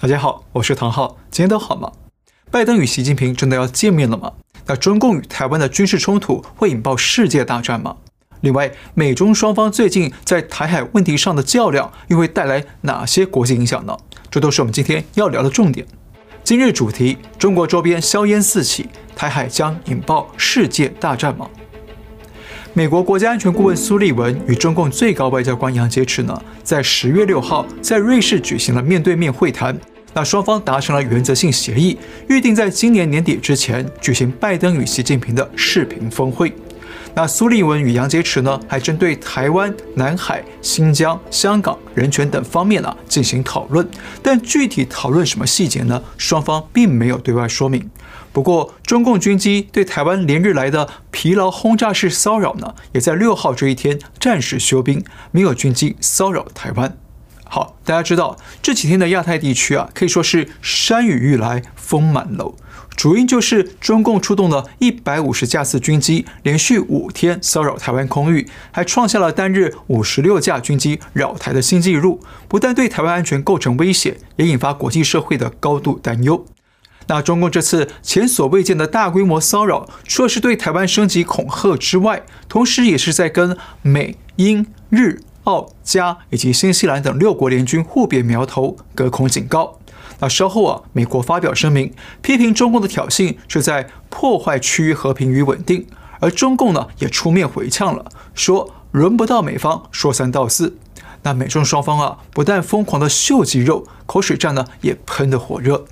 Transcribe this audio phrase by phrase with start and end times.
[0.00, 1.90] 大家好，我是唐浩，今天都好吗？
[2.52, 4.32] 拜登与习近平真的要见面了吗？
[4.66, 7.96] 那中共与台湾的军事冲突会引爆世界大战吗？
[8.42, 13.96] 另外，美中双方最近在台海问题上的较量又会带来哪些国际影响呢？
[14.30, 15.84] 这都是我们今天要聊的重点。
[16.44, 21.50] 今日主题：中国周边硝烟四起，台海将引爆世界大战吗？
[22.74, 29.76] 美国国家安全顾问苏利文与中共最高外交官杨洁篪呢，在十月六号在瑞士举行了面对面会谈。
[30.14, 31.96] 那双方达成了原则性协议，
[32.28, 36.52] 预定在今年年底之前举行拜登与习近平的视频峰会。
[37.14, 43.88] 那苏利文与杨洁篪呢，还针对台湾、南海、新疆、香港人权等方面呢进行讨论，
[44.22, 46.00] 但具体讨论什么细节呢？
[46.16, 47.90] 双方并没有对外说明。
[48.30, 55.02] 不过，中共军机对台湾连日来的疲劳轰炸式骚扰呢，也在六号这一天暂时休兵，
[55.32, 56.96] 没有军机骚扰台湾。
[57.48, 62.54] 好，大家知道这几天的亚太地区啊，可以说是山雨欲来风满楼。
[62.94, 72.20] 主因就是中共出动了一百五十架次军机，连续五天骚扰台湾空域，还创下了单日五十六架军机扰台的新纪录。
[72.48, 76.44] 不但对台湾安全构成威胁，也引发国际社会的高度担忧。
[77.06, 89.78] 那中共这次前所未见的大规模骚扰，除了是对台湾升级恐吓之外，同时也是在跟美、英、日、澳、加以及新西兰等六国联军互别苗头，隔空警告。
[90.20, 95.86] 那稍后啊，美国发表声明，批评中共的挑衅是在破坏区域和平与稳定，
[96.20, 100.76] 而中共呢也出面回呛了，说轮不到美方说三道四。
[101.22, 105.86] 那美中双方啊，不但疯狂的秀肌肉，口水战呢也喷得火热。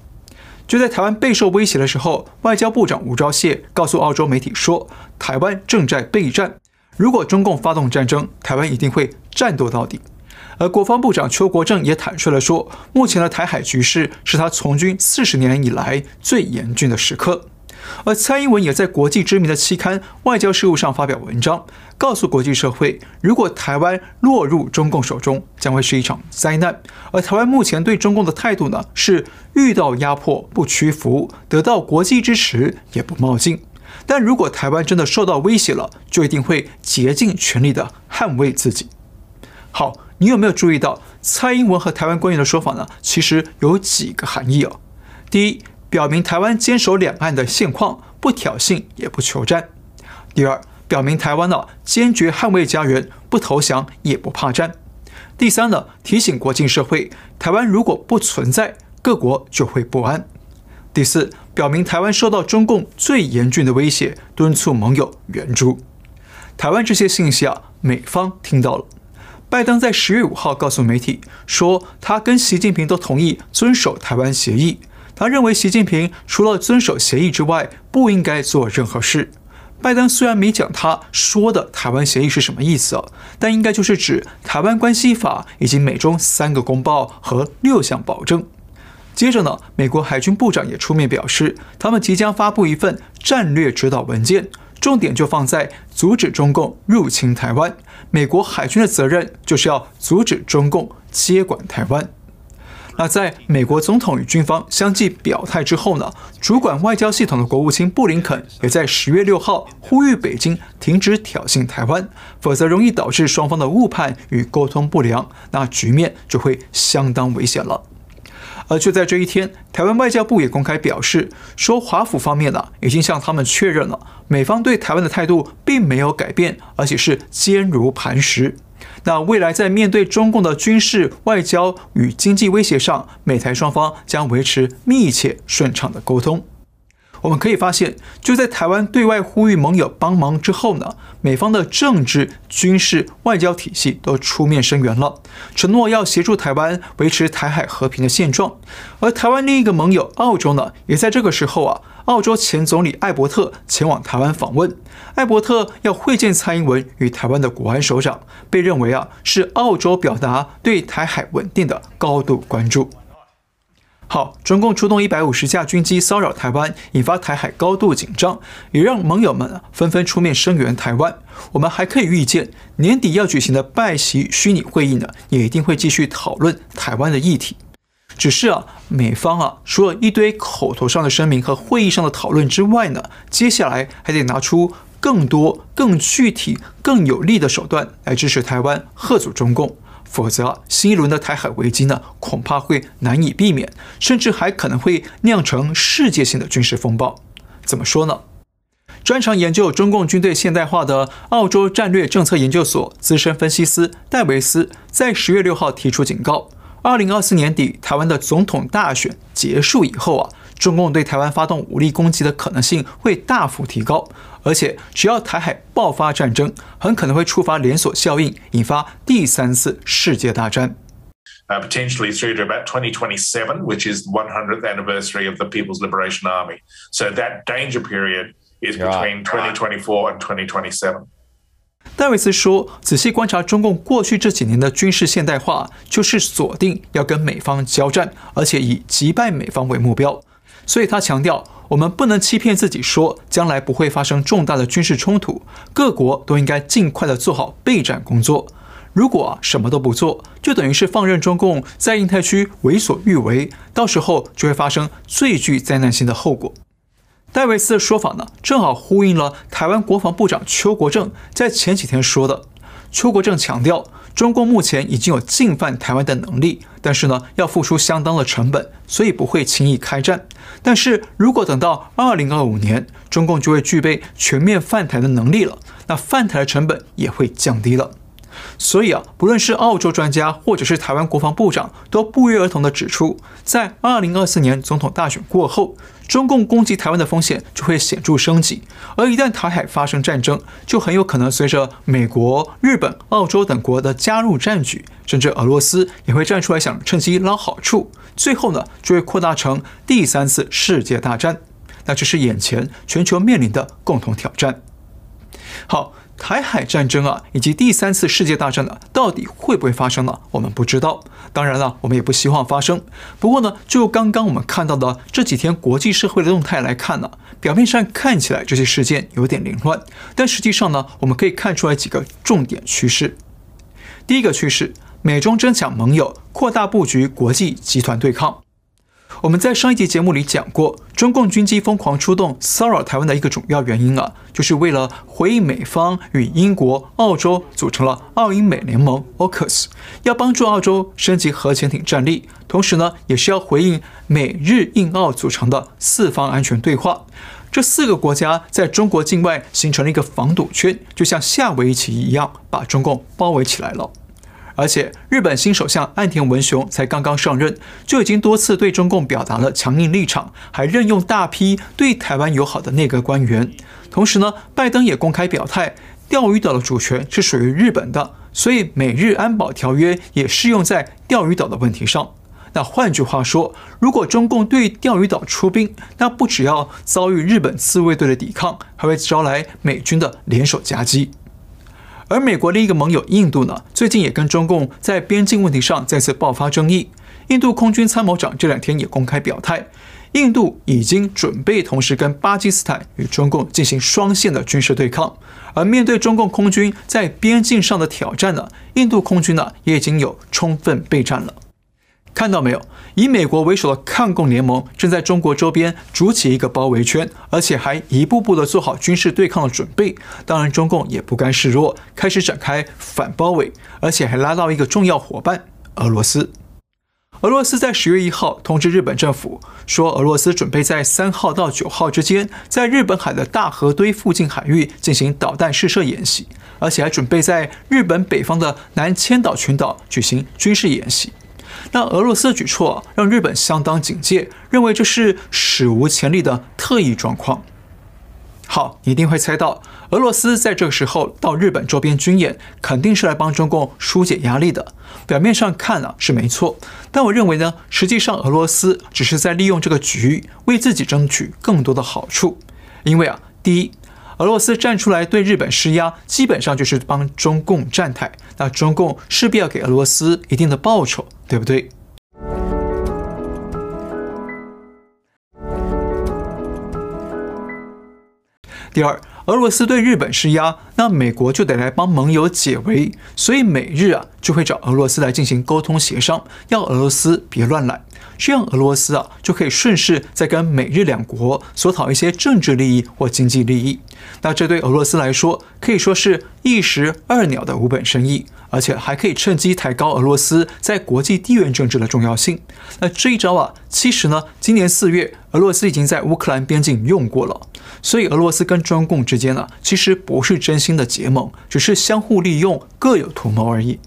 [0.68, 6.56] 就在台湾备受威胁的时候，外交部长吴钊燮告诉澳洲媒体说，台湾正在备战，
[6.96, 10.00] 如果中共发动战争，台湾一定会战斗到底。
[10.58, 17.46] 而国防部长邱国正也坦率地说，目前的台海局势是他从军四十年以来最严峻的时刻。
[18.04, 21.66] 而蔡英文也在国际知名的期刊《外交事务》上发表文章，
[21.98, 26.80] 告诉国际社会，如果台湾落入中共手中，将会是一场灾难。
[27.12, 33.60] 而台湾目前对中共的态度呢，是遇到压迫不屈服，得到国际支持也不冒进。
[34.06, 38.88] 但如果台湾真的受到威胁了，就一定会竭尽全力的捍卫自己。
[39.70, 39.92] 好。
[40.18, 42.86] 你有没有注意到蔡英文和台湾官员的说法呢？
[43.02, 44.80] 其实有几个含义哦。
[45.30, 49.64] 第一，表明台湾坚守两岸的现况，不挑衅也不求战；
[50.34, 54.70] 第二，表明台湾呢坚决捍卫家园，不投降也不怕战；
[55.36, 60.22] 第三呢，提醒国际社会，台湾如果不存在，各国就会不安；
[60.94, 65.78] 第四，表明台湾受到中共最严峻的威胁，敦促盟友援助。
[66.58, 68.84] 台湾这些信息啊，美方听到了。
[69.48, 74.80] 拜登在十月五号告诉媒体说，他跟习近平都同意遵守台湾协议。
[75.14, 79.30] 他认为习近平除了遵守协议之外，不应该做任何事。
[79.80, 83.02] 拜登虽然没讲他说的台湾协议是什么意思，
[83.38, 88.44] 但应该就是指《台湾关系法》以及美中三个公报和六项保证。
[89.16, 94.48] 接着呢，美国海军部长也出面表示，他们即将发布一份战略指导文件。
[94.78, 97.76] 重点就放在阻止中共入侵台湾，
[98.10, 102.08] 美国海军的责任就是要阻止中共接管台湾。
[102.98, 112.08] 那在美国总统与军方相继表态之后呢，主管外交系统的国务卿布林肯也在十月六号呼吁北京停止挑衅台湾，
[112.40, 117.82] 否则容易导致双方的误判与沟通不良，那局面就会相当危险了。
[118.68, 128.56] 而就在这一天，台湾外交部也公开表示说，华府方面呢已经向他们确认了，美方对台湾的态度并没有改变，而且是坚如磐石。
[129.04, 136.44] 那未来在面对中共的军事、外交与经济威胁上，美台双方将维持密切顺畅的沟通。
[137.26, 145.20] 我们可以发现，就在台湾对外呼吁盟友帮忙之后呢，美方的政治、军事、外交体系都出面声援了，
[145.52, 148.54] 承诺要协助台湾维持台海和平的现状。
[149.00, 154.76] 而台湾另一个盟友澳洲呢，也在这个时候啊，澳洲前总理艾伯特前往台湾访问，
[155.16, 162.88] 艾伯特要会见蔡英文与台湾的国安首长，被认为啊是澳洲表达对台海稳定的高度关注。
[164.08, 168.38] 好，中共出动一百五十架军机骚扰台湾，引发台海高度紧张，
[168.70, 171.18] 也让盟友们纷纷出面声援台湾。
[171.52, 177.56] 我们还可以预见，年底要举行的拜习虚拟会议呢，也一定会继续讨论台湾的议题。
[178.16, 189.76] 只是啊，美方啊，除了一堆口头上的声明和会议上的讨论之外呢，接下来还得拿出更多、更具体、更有力的手段来支持台湾，吓阻中共。
[190.08, 197.22] 否则，新一轮的台海危机呢，恐怕会难以避免，甚至还可能会酿成世界性的军事风暴。
[197.64, 198.20] 怎么说呢？
[199.04, 206.48] 专长研究中共军队现代化的澳洲战略政策研究所资深分析师戴维斯在十月六号提出警告：
[206.82, 214.08] 二零二四年底台湾的总统大选结束以后啊，中共对台湾发动武力攻击的可能性会大幅提高，
[214.42, 220.76] 而且只要台海爆发战争，很可能会触发连锁效应，引发第三次世界大战。
[221.48, 226.58] Uh, potentially through to about 2027, which is the 100th anniversary of the People's Liberation Army.
[226.90, 231.06] So that danger period is between 2024 and 2027.
[231.96, 240.20] 戴维斯说：“仔细观察中共过去这几年的军事现代化，就是锁定要跟美方交战，而且以击败美方为目标。
[240.66, 245.40] 所以他强调，我们不能欺骗自己说将来不会发生重大的军事冲突，
[245.72, 248.46] 各国都应该尽快的做好备战工作。”
[248.92, 256.54] 如果什么都不做，就等于是放任中共在印太区为所欲为，到时候就会发生最具灾难性的后果。
[257.30, 262.44] 戴维斯的说法呢，正好呼应了台湾国防部长邱国正在前几天说的。
[262.90, 263.84] 邱国正强调，
[264.16, 270.26] 中共目前已经有进犯台湾的能力，但是呢，要付出相当的成本，所以不会轻易开战。
[270.62, 275.58] 但是如果等到二零二五年，中共就会具备全面犯台的能力了，
[275.88, 277.90] 那犯台的成本也会降低了。
[278.58, 288.62] 所以啊，不论是澳洲专家或者是台湾国防部长，都不约而同地指出，在二零二四年总统大选过后，中共攻击台湾的风险就会显著升级。
[288.96, 297.90] 而一旦台海发生战争，就很有可能随着美国、日本、澳洲等国的加入战局，甚至俄罗斯也会站出来想趁机捞好处。
[298.16, 301.38] 最后呢，就会扩大成第三次世界大战。
[301.84, 304.62] 那这是眼前全球面临的共同挑战。
[305.66, 305.92] 好。
[306.18, 310.20] 台海战争啊，以及第三次世界大战呢，到底会不会发生呢？
[310.32, 311.04] 我们不知道。
[311.32, 312.82] 当然了，我们也不希望发生。
[313.20, 317.10] 不过呢，就刚刚我们看到的这几天国际社会的动态来看呢，
[317.40, 319.80] 表面上看起来这些事件有点凌乱，
[320.14, 323.16] 但实际上呢，我们可以看出来几个重点趋势。
[324.06, 324.72] 第一个趋势，
[325.02, 328.45] 美中争抢盟友，扩大布局国际集团对抗。
[329.22, 339.66] 我们在上一集节目里讲过，中共军机疯狂出动骚扰台湾的一个主要原因啊，就是为了回应美方与英国、澳洲组成了澳英美联盟 （AUKUS），
[340.02, 347.06] 要帮助澳洲升级核潜艇战力，同时呢，也是要回应美日印澳组成的四方安全对话。
[347.50, 353.90] 这四个国家在中国境外形成了一个防堵圈，就像下围棋一样，把中共包围起来了。
[354.56, 357.56] 而且，日本新首相岸田文雄才刚刚上任，
[357.86, 363.52] 就已经多次对中共表达了强硬立场，还任用大批对台湾友好的内阁官员。
[363.90, 365.74] 同时呢，拜登也公开表态，
[366.08, 372.10] 钓鱼岛的主权是属于日本的，所以美日安保条约也适用在钓鱼岛的问题上。
[372.54, 381.10] 那换句话说，如果中共对钓鱼岛出兵，那不只要遭遇日本自卫队的抵抗，还会招来美军的联手夹击。
[382.08, 386.88] 而美国的一个盟友印度呢，最近也跟中共在边境问题上再次爆发争议。
[387.28, 389.66] 印度空军参谋长这两天也公开表态，
[390.12, 395.12] 印度已经准备同时跟巴基斯坦与中共进行双线的军事对抗。
[395.54, 401.34] 而面对中共空军在边境上的挑战呢，印度空军呢也已经有充分备战了。
[402.16, 402.62] 看到没有？
[402.94, 409.94] 以美国为首的抗共联盟正在中国周边筑起一个包围圈，而且还一步步的做好军事对抗的准备。
[410.24, 415.44] 当然，中共也不甘示弱，开始展开反包围，而且还拉到一个重要伙伴——
[415.76, 416.32] 俄罗斯。
[417.20, 426.26] 俄罗斯在十月一号通知日本政府说，俄罗斯准备在三号到九号之间，在日本海的大和堆附近海域进行导弹试射演习，
[426.60, 431.12] 而且还准备在日本北方的南千岛群岛举行军事演习。
[431.72, 437.42] 那俄罗斯的举措让日本相当警戒，认为这是史无前例的特异状况。
[438.46, 439.60] 好，一定会猜到，
[439.90, 444.72] 俄罗斯在这个时候到日本周边军演，肯定是来帮中共疏解压力的。
[445.06, 446.56] 表面上看啊是没错，
[446.90, 452.38] 但我认为呢，实际上俄罗斯只是在利用这个局为自己争取更多的好处。
[452.84, 453.72] 因为啊，第一。
[454.18, 458.10] 俄罗斯站出来对日本施压，基本上就是帮中共站台。
[458.38, 461.68] 那中共势必要给俄罗斯一定的报酬，对不对？
[468.72, 477.82] 第二，俄罗斯对日本施压，那美国就得来帮盟友解围，所以美日啊就会找俄罗斯来进行沟通协商，要俄罗斯别乱来。
[478.16, 483.80] 这样，俄罗斯啊就可以顺势再跟美日两国索讨一些政治利益或经济利益。
[484.22, 492.40] 那这对俄罗斯来说可以说是一石二鸟的无本生意，而且还可以趁机抬高俄罗斯在国际地缘政治的重要性。
[492.80, 497.40] 那这一招啊，其实呢，今年四月俄罗斯已经在乌克兰边境用过了。
[497.82, 503.78] 所以俄罗斯跟中共之间呢，其实不是真心的结盟，只是相互利用，各有图谋而已。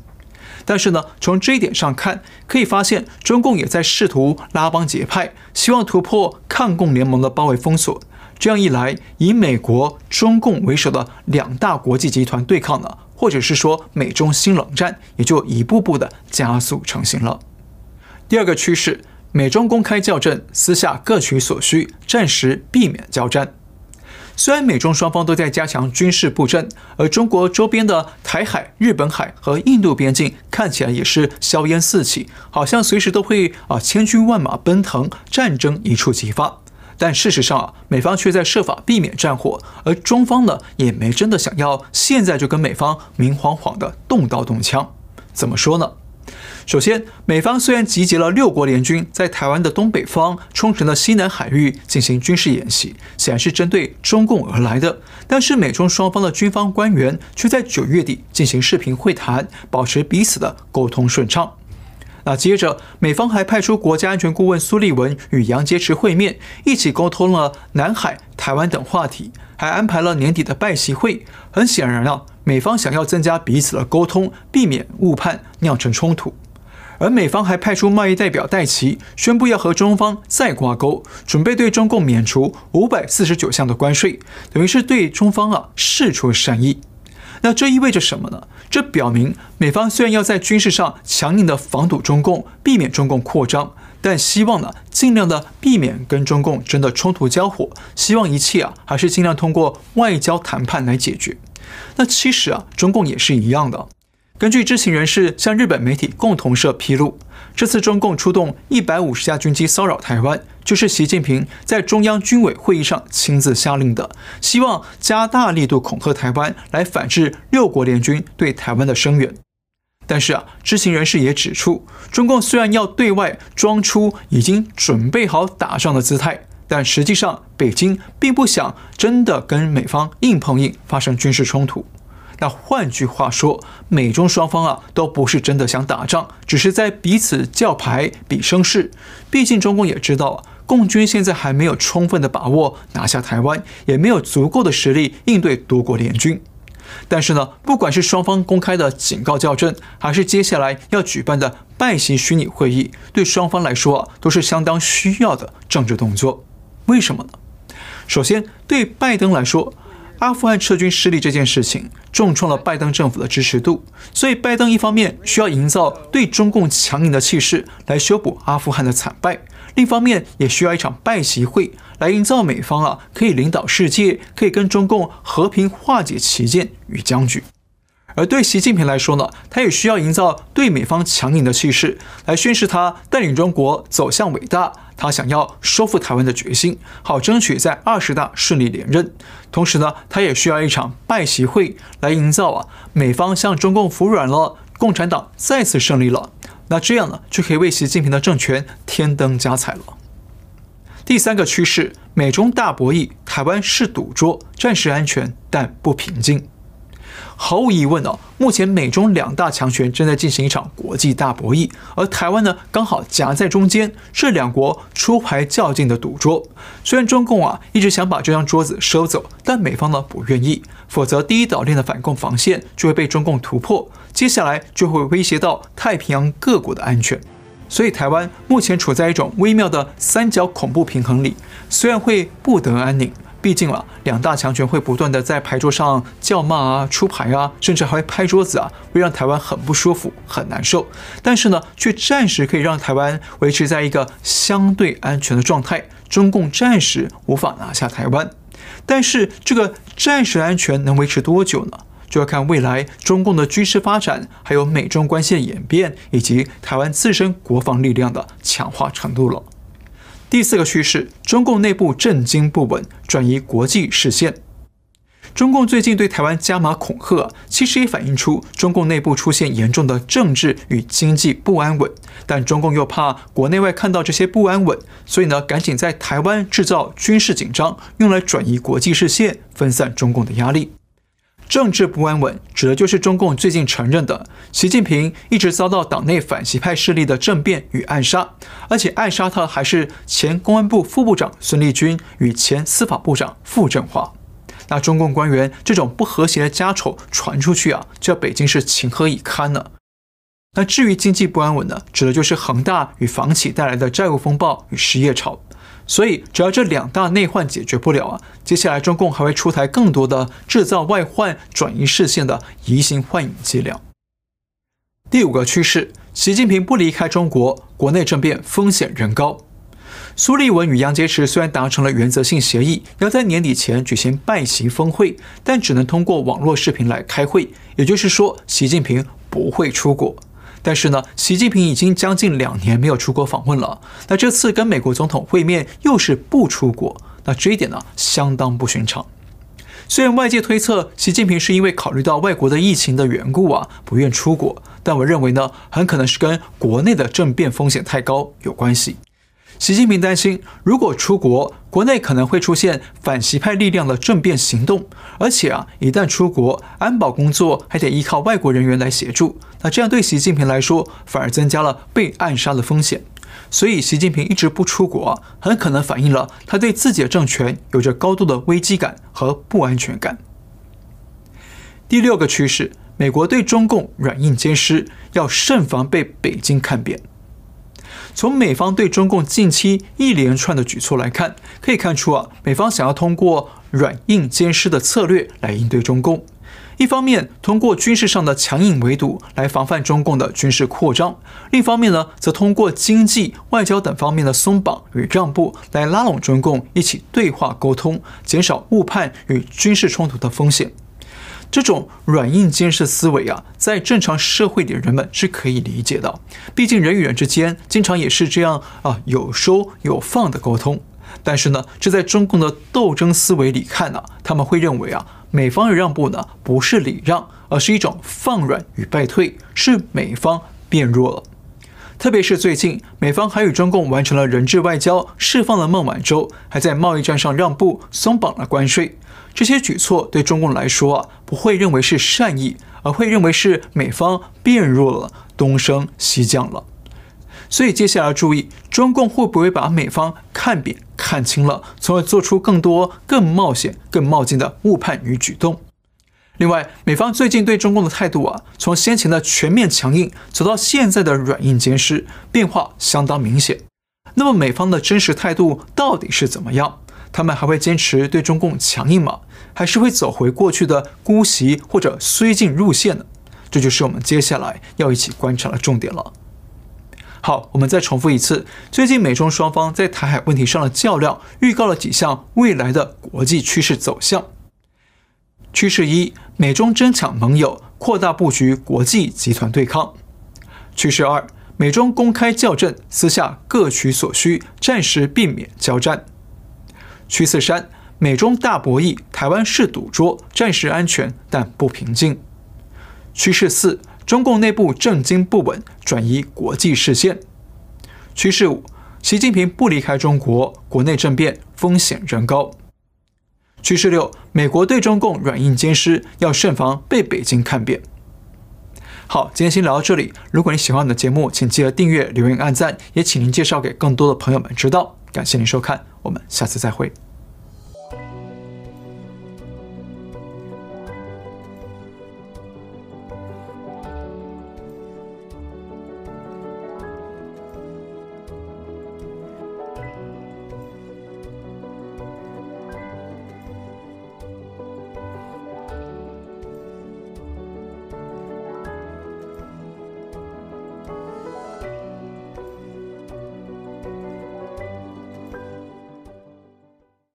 [0.65, 7.99] 但是呢，从这一点上看，可以发现中共也在试图拉帮结派，希望突破抗共联盟的包围封锁。
[8.37, 17.37] 这样一来，以美国、中共为首的两大国际集团对抗呢，或者是说美中新冷战，也就一步步的加速成型了。
[18.29, 19.01] 第二个趋势，
[19.33, 23.53] 美中公开较真，私下各取所需，暂时避免交战。
[24.37, 36.61] 虽然美中双方都在加强军事布阵，而中国周边的台海、日本海和印度边境看起来也是硝烟四起，好像随时都会啊千军万马奔腾，战争一触即发。
[36.99, 44.93] 但事实上啊，美方却在设法避免战火，而中方呢也没真的想要现在就跟美方明晃晃的动刀动枪。
[45.33, 45.93] 怎么说呢？
[46.67, 61.53] 首先，美方虽然集结了六国联军在台湾的东北方、冲绳的西南海域进行军事演习，显然是针对中共而来的，但是美中双方的军方官员却在九月底进行视频会谈，保持彼此的沟通顺畅。
[62.29, 71.25] 那接着，美方还派出国家安全顾问苏利文与杨洁篪会面，一起沟通了南海、台湾等话题，还安排了年底的拜习会。
[71.49, 76.35] 很显然啊，美方想要增加彼此的沟通，避免误判酿成冲突。
[76.99, 84.19] 而美方还派出贸易代表戴琪，宣布要和中方再挂钩，准备对中共免除五百四十九项的关税，
[84.53, 86.79] 等于是对中方啊释出善意。
[87.41, 88.47] 那这意味着什么呢？
[88.69, 101.37] 这表明美方虽然要在军事上强硬的防堵中共，避免中共扩张，但希望呢尽量的避免跟中共真的冲突交火，希望一切啊还是尽量通过外交谈判来解决。
[101.95, 103.87] 那其实啊，中共也是一样的。
[104.37, 107.19] 根据知情人士向日本媒体共同社披露，
[107.59, 119.35] 这次中共出动一百五十架军机骚扰台湾，就是习近平在中央军委会议上亲自下令的，希望加大力度恐吓台湾，来反制六国联军对台湾的声援。
[120.07, 131.85] 但是啊，知情人士也指出，中共虽然要对外装出已经准备好打仗的姿态，但实际上北京并不想真的跟美方硬碰硬发生军事冲突。
[132.39, 138.91] 那换句话说，美中双方啊都不是真的想打仗，只是在彼此叫牌比声势。
[139.29, 146.41] 毕竟中共也知道啊，共军现在还没有充分的把握拿下台湾，也没有足够的实力应对多国联军。
[147.07, 156.45] 但是呢，不管是双方公开的警告校正，还是接下来要举办的拜习虚拟会议，对双方来说啊都是相当需要的政治动作。
[156.85, 157.29] 为什么呢？
[158.07, 159.73] 首先，对拜登来说。
[160.19, 169.39] 阿富汗撤军失利这件事情重创了拜登政府的支持度，所以拜登一方面需要营造对中共强硬的气势来修补阿富汗的惨败，
[169.75, 177.43] 另一方面也需要一场拜习会来营造美方啊可以领导世界，可以跟中共和平化解歧见与僵局。
[178.15, 189.13] 而对习近平来说呢，他也需要营造对美方强硬的气势，来宣示他带领中国走向伟大，他想要收复台湾的决心，好争取在二十大顺利连任。
[189.49, 196.31] 同时呢，他也需要一场拜习会来营造啊，美方向中共服软了，共产党再次胜利了，
[196.67, 199.81] 那这样呢，就可以为习近平的政权添灯加彩了。
[201.05, 206.48] 第三个趋势，美中大博弈，台湾是赌桌，暂时安全，但不平静。
[207.35, 216.45] 毫无疑问哦，目前美中两大强权正在进行一场国际大博弈，而台湾呢，刚好夹在中间，是两国出牌较劲的赌桌。
[216.83, 227.19] 虽然中共啊一直想把这张桌子收走，但美方呢不愿意，否则第一岛链的反共防线就会被中共突破，接下来就会威胁到太平洋各国的安全。
[227.67, 231.35] 所以台湾目前处在一种微妙的三角恐怖平衡里，
[231.69, 233.11] 虽然会不得安宁。
[233.41, 240.87] 毕竟啊，两大强权会不断的在牌桌上叫骂啊、出牌啊，甚至还会拍桌子啊，会让台湾很不舒服、很难受。
[241.23, 248.29] 但是呢，却暂时可以让台湾维持在一个相对安全的状态，中共暂时无法拿下台湾。
[248.85, 251.77] 但是这个暂时安全能维持多久呢？
[252.09, 259.43] 就要看未来中共的军事发展，还有美中关系的演变，以及台湾自身国防力量的强化程度了。
[260.29, 264.35] 第四个趋势，中共内部政经不稳，转移国际视线。
[265.33, 271.89] 中共最近对台湾加码恐吓，其实也反映出中共内部出现严重的政治与经济不安稳。
[272.27, 280.73] 但中共又怕国内外看到这些不安稳，所以呢，赶紧在台湾制造军事紧张，用来转移国际视线，分散中共的压力。
[281.49, 288.35] 政治不安稳指的就是中共最近承认的，习近平一直遭到党内反习派势力的政变与暗杀，
[288.69, 294.13] 而且暗杀他还是前公安部副部长孙立军与前司法部长傅政华。
[294.67, 299.71] 那中共官员这种不和谐的家丑传出去啊，叫北京是情何以堪呢？
[300.55, 305.41] 那至于经济不安稳呢，指的就是恒大与房企带来的债务风暴与失业潮。
[305.89, 313.81] 所以，只要这两大内患解决不了啊，接下来中共还会出台更多的制造外患、转移视线的移形换影伎俩。
[315.09, 319.39] 第五个趋势，习近平不离开中国，国内政变风险仍高。
[320.15, 330.15] 苏利文与杨洁篪虽然达成了原则性协议，要在年底前举行拜习峰会，但只能通过网络视频来开会，也就是说，习近平不会出国。
[330.61, 333.79] 但是呢，习近平已经将近两年没有出国访问了。
[334.07, 339.05] 那这次跟美国总统会面又是不出国，那这一点呢，相当不寻常。
[339.87, 348.97] 虽然外界推测习近平是因为考虑到外国的疫情的缘故啊，不愿出国，但我认为呢，很可能是跟国内的政变风险太高有关系。
[349.59, 354.85] 习近平担心，如果出国，国内可能会出现反习派力量的政变行动，
[355.19, 363.03] 而且啊，一旦出国，安保工作还得依靠外国人员来协助，那这样对习近平来说，反而增加了被暗杀的风险。
[363.51, 370.17] 所以，习近平一直不出国，很可能反映了他对自己的政权有着高度的危机感和不安全感。
[371.89, 377.01] 第六个趋势，美国对中共软硬兼施，要慎防被北京看扁。
[378.19, 386.25] 从美方对中共近期一连串的举措来看，可以看出啊，美方想要通过软硬兼施的策略来应对中共。
[386.75, 391.13] 一方面，通过军事上的强硬围堵来防范中共的军事扩张；
[391.51, 400.73] 另一方面呢，则通过经济、外交等方面的松绑与让步来拉拢中共一起对话沟通，减少误判与军事冲突的风险。
[401.51, 406.19] 这种软硬兼施思维啊，在正常社会里的人们是可以理解的。
[406.53, 410.79] 毕竟人与人之间经常也是这样啊，有收有放的沟通。
[411.23, 421.23] 但是呢，这在中共的斗争思维里看呢，他们会认为啊，美方的让步呢不是礼让，而是一种放软与败退，是美方变弱了。
[421.99, 428.97] 特别是最近，美方还与中共完成了人质外交，释放了孟晚舟，还在贸易战上让步，松绑了关税。
[429.33, 436.63] 这些举措对中共来说啊，不会认为是善意，而会认为是美方变弱了，东升西降了。
[437.49, 445.59] 所以接下来注意，中共会不会把美方看扁、看轻了，从而做出更多、更冒险、更冒进的误判与举动？
[446.39, 453.59] 另外，美方最近对中共的态度啊，从先前的全面强硬走到现在的软硬兼施，变化相当明显。
[454.13, 456.79] 那么，美方的真实态度到底是怎么样？
[457.11, 459.19] 他们还会坚持对中共强硬吗？
[459.53, 463.05] 还是会走回过去的姑息或者绥靖路线呢？
[463.51, 466.13] 这就是我们接下来要一起观察的重点了。
[467.19, 474.23] 好，我们再重复一次，最近美中双方在台海问题上的较量，预告了几项未来的国际趋势走向。
[475.59, 479.93] 趋势一：美中争抢盟友，扩大布局国际集团对抗。
[480.73, 486.05] 趋势二：美中公开校正，私下各取所需，暂时避免交战。
[487.09, 487.67] 趋势三：
[487.97, 492.17] 美中大博弈，台湾是赌桌，暂时安全但不平静。
[493.13, 497.19] 趋势四：中共内部政经不稳，转移国际视线。
[498.15, 498.63] 趋势五：
[499.03, 502.49] 习近平不离开中国，国内政变风险仍高。
[503.61, 507.81] 趋势六：美国对中共软硬兼施，要慎防被北京看扁。
[509.07, 510.13] 好，今天先聊到这里。
[510.31, 514.97] 如果你喜欢我们的节目，请记得订阅、留言、按赞，也请您介绍给更多的朋友们知道。
[515.11, 516.93] 感谢您收看，我们下次再会。